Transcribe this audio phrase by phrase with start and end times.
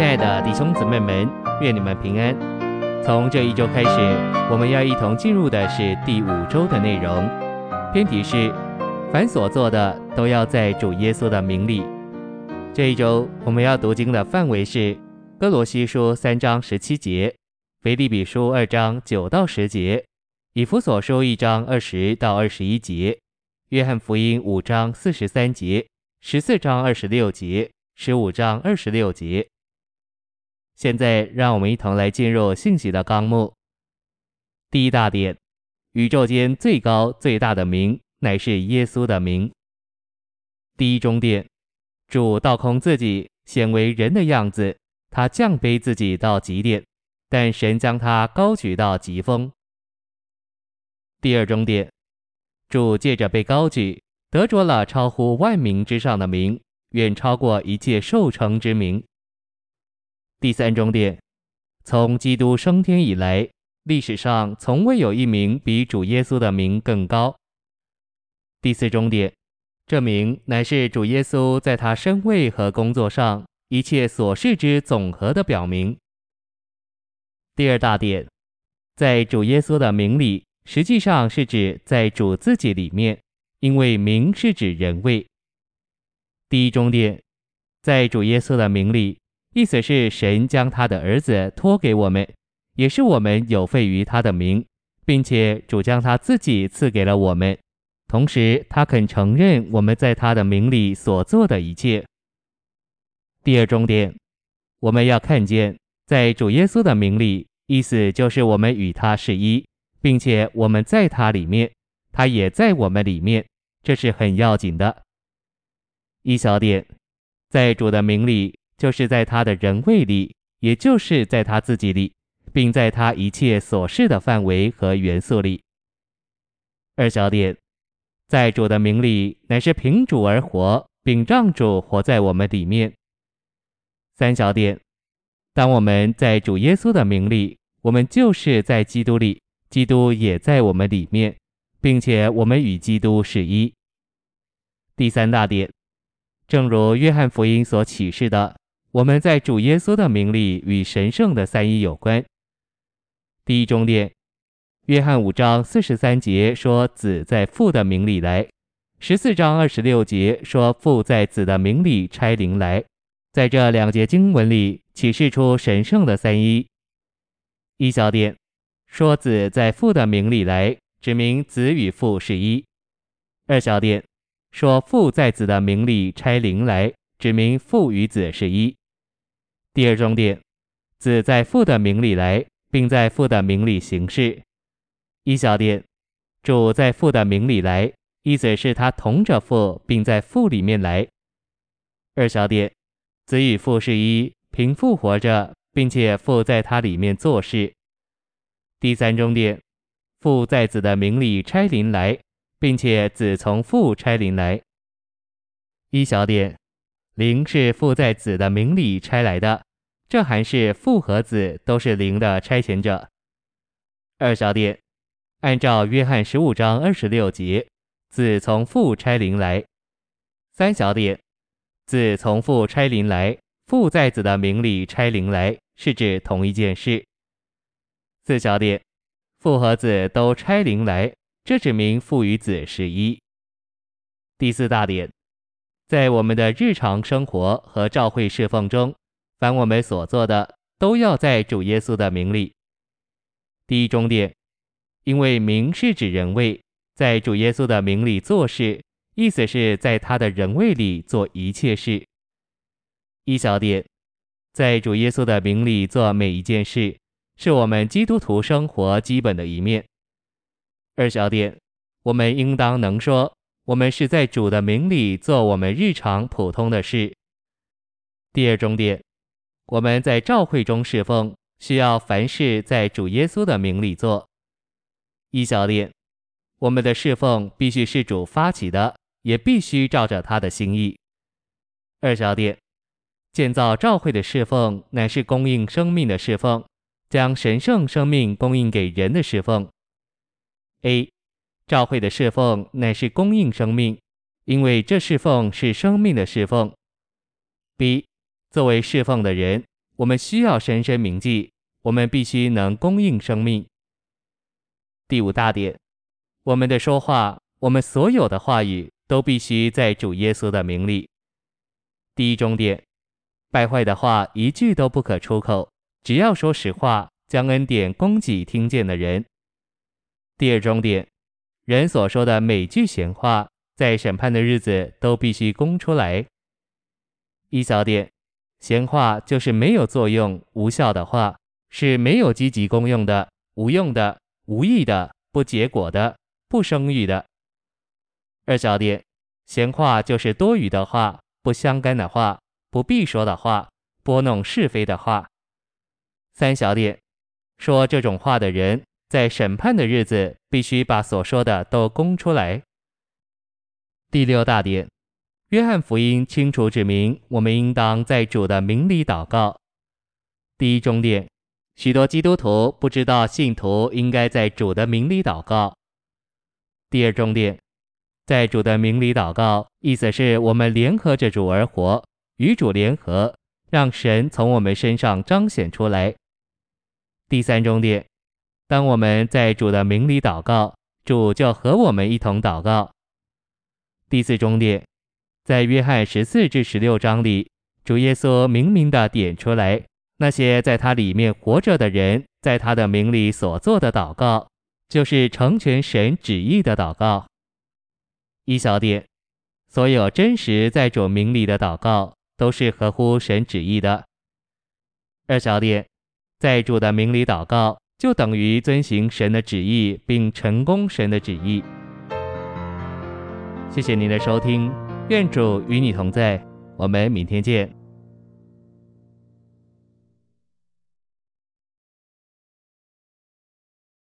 [0.00, 1.28] 亲爱的弟兄姊妹们，
[1.60, 2.34] 愿你们平安。
[3.04, 3.90] 从这一周开始，
[4.50, 7.28] 我们要一同进入的是第五周的内容。
[7.92, 8.50] 篇题是：
[9.12, 11.84] 凡所做的，都要在主耶稣的名里。
[12.72, 14.96] 这一周我们要读经的范围是：
[15.38, 17.34] 哥罗西书三章十七节，
[17.82, 20.02] 腓立比书二章九到十节，
[20.54, 23.18] 以弗所书一章二十到二十一节，
[23.68, 25.86] 约翰福音五章四十三节，
[26.22, 29.46] 十四章二十六节，十五章二十六节。
[30.80, 33.52] 现在，让我们一同来进入信息的纲目。
[34.70, 35.36] 第一大点：
[35.92, 39.52] 宇宙间最高最大的名，乃是耶稣的名。
[40.78, 41.46] 第一中点：
[42.06, 44.74] 主倒空自己，显为人的样子，
[45.10, 46.82] 他降卑自己到极点，
[47.28, 49.52] 但神将他高举到极峰。
[51.20, 51.92] 第二中点：
[52.70, 56.58] 主借着被高举，得着了超乎万名之上的名，
[56.92, 59.04] 远超过一切受称之名。
[60.40, 61.20] 第三终点，
[61.84, 63.46] 从基督升天以来，
[63.82, 67.36] 历史上从未有一名比主耶稣的名更高。
[68.62, 69.30] 第四终点，
[69.86, 75.94] 这名乃是主耶稣在他身位和工作上一切所事之总和的表明。
[77.54, 78.26] 第二大点，
[78.96, 83.20] 在主耶稣的名里，实际上是指在主自己里面，
[83.58, 85.26] 因为名是指人位。
[86.48, 87.20] 第一终点，
[87.82, 89.19] 在主耶稣的名里。
[89.52, 92.28] 意思是神将他的儿子托给我们，
[92.76, 94.64] 也是我们有份于他的名，
[95.04, 97.58] 并且主将他自己赐给了我们，
[98.06, 102.06] 同时他肯承认我们在他的名里所做的一切。
[103.42, 104.14] 第二重点，
[104.78, 109.66] 我们要看见在主耶稣的名里，意思就是我们与他是一，
[110.00, 111.68] 并且我们在他里面，
[112.12, 113.44] 他也在我们里面，
[113.82, 115.02] 这是很要紧的。
[116.22, 116.86] 一小点，
[117.48, 118.59] 在主的名里。
[118.80, 122.14] 就是在他的人位里，也就是在他自己里，
[122.50, 125.62] 并在他一切所事的范围和元素里。
[126.96, 127.54] 二小点，
[128.26, 132.90] 在主的名里，乃是凭主而活，并让主活在我们里面。
[134.16, 134.80] 三小点，
[135.52, 141.36] 当我们在主耶稣的名里，我们就是在基督里，基督也在我们里面，
[141.82, 143.74] 并且我们与基督是一。
[144.96, 145.70] 第三大点，
[146.48, 148.58] 正如约翰福音所启示的。
[148.92, 152.24] 我们在主耶稣的名里与神圣的三一有关。
[153.44, 154.12] 第一中点，
[154.86, 158.48] 约翰五章四十三节说子在父的名里来；
[158.98, 162.84] 十四章二十六节说父在子的名里差灵来。
[163.32, 166.66] 在这两节经文里启示出神圣的三一。
[167.76, 168.36] 一小点，
[168.88, 172.64] 说子在父的名里来，指明子与父是一；
[173.46, 174.02] 二小点，
[174.50, 178.74] 说父在子的名里差灵来，指明父与子是一。
[179.72, 180.40] 第二重点，
[180.98, 184.42] 子在父的名里来，并在父的名里行事。
[185.22, 185.84] 一小点，
[186.42, 187.92] 主在父的名里来，
[188.24, 191.06] 意思是他同着父，并在父里面来。
[192.16, 192.72] 二小点，
[193.26, 197.72] 子与父是一，凭父活着，并且父在他里面做事。
[198.80, 199.60] 第三重点，
[200.20, 202.18] 父在子的名里差灵来，
[202.58, 204.60] 并且子从父差灵来。
[205.90, 206.59] 一小点。
[207.20, 209.62] 灵是父在子的名里差来的，
[210.08, 213.10] 这还是父和子都是灵的差遣者。
[214.16, 214.80] 二小点，
[215.40, 217.68] 按照约翰十五章二十六节，
[218.08, 219.62] 子从父差灵来。
[220.52, 221.20] 三小点，
[221.84, 223.36] 子从父差灵来，
[223.66, 227.04] 父在子的名里差灵来，是指同一件事。
[228.24, 228.80] 四小点，
[229.40, 231.12] 父和子都差灵来，
[231.44, 233.20] 这指明父与子是一。
[234.38, 235.10] 第四大点。
[235.90, 238.94] 在我们的日常生活和教会侍奉中，
[239.40, 242.54] 凡我们所做的，都要在主耶稣的名里。
[243.66, 244.32] 第一终点，
[245.02, 246.62] 因为名是指人位，
[246.94, 248.80] 在主耶稣的名里做事，
[249.16, 252.06] 意思是在他的人位里做一切事。
[253.24, 253.84] 一小点，
[254.52, 256.96] 在主耶稣的名里做每一件事，
[257.36, 259.84] 是我们基督徒生活基本的一面。
[260.94, 261.58] 二小点，
[262.04, 263.36] 我们应当能说。
[263.70, 267.16] 我们是在主的名里做我们日常普通的事。
[268.32, 269.00] 第二重点，
[269.66, 274.28] 我们在教会中侍奉，需要凡事在主耶稣的名里做。
[275.30, 275.92] 一小点，
[276.58, 280.98] 我们的侍奉必须是主发起的，也必须照着他的心意。
[282.00, 282.58] 二小点，
[283.32, 286.64] 建造教会的侍奉乃是供应生命的侍奉，
[287.08, 289.70] 将神圣生命供应给人的侍奉。
[290.82, 291.08] A。
[291.70, 293.96] 教会的侍奉乃是供应生命，
[294.44, 296.74] 因为这侍奉是生命的侍奉。
[297.76, 298.04] B，
[298.50, 299.64] 作为侍奉的人，
[299.94, 301.52] 我们需要深深铭记，
[301.82, 303.64] 我们必须能供应生命。
[305.06, 305.78] 第五大点，
[306.42, 311.08] 我们的说话，我们所有的话语都必须在主耶稣的名里。
[312.16, 312.82] 第一终点，
[313.52, 315.70] 败坏的话一句都不可出口，
[316.02, 319.24] 只要说实话，将恩典供给听见的人。
[320.36, 321.06] 第二终点，
[321.70, 326.26] 人所说的每句闲话，在审判的日子都必须供出来。
[327.50, 328.10] 一小点。
[328.58, 331.38] 闲话就是没有作用、无效的话，
[331.68, 336.18] 是没有积极功用的、无用的、无益的、不结果的、
[336.48, 337.24] 不生育的。
[338.46, 339.04] 二小点，
[339.46, 342.40] 闲话就是多余的话、不相干的话、
[342.72, 343.68] 不必说的话、
[344.02, 345.24] 拨弄是非的话。
[346.32, 346.98] 三小点，
[347.58, 352.62] 说这种话的人，在审判的日子必须把所说的都供出来。
[354.10, 354.88] 第六大点。
[355.48, 359.58] 约翰福音清楚指明，我们应当在主的名里祷告。
[360.56, 361.28] 第一重点，
[361.74, 365.76] 许多基督徒不知道信徒应该在主的名里祷告。
[366.88, 367.58] 第二重点，
[368.26, 372.04] 在主的名里祷告，意思是我们联合着主而活，
[372.36, 373.34] 与主联合，
[373.70, 376.14] 让神从我们身上彰显出来。
[377.28, 378.06] 第三重点，
[378.70, 382.92] 当我们在主的名里祷告，主就和我们一同祷告。
[384.08, 384.86] 第四重点。
[385.42, 387.50] 在约翰十四至十六章里，
[387.84, 389.84] 主耶稣明明的点出来，
[390.18, 394.48] 那些在他里面活着的人，在他的名里所做的祷告，
[394.88, 397.26] 就是成全神旨意的祷告。
[398.44, 399.04] 一小点，
[399.68, 404.04] 所有真实在主名里的祷告，都是合乎神旨意的。
[405.26, 405.84] 二小点，
[406.38, 411.62] 在主的名里祷告，就等于遵行神的旨意，并成功神的旨意。
[413.68, 414.72] 谢谢您的收听。
[415.10, 416.42] 愿主与你同在，
[416.78, 417.79] 我们明天见。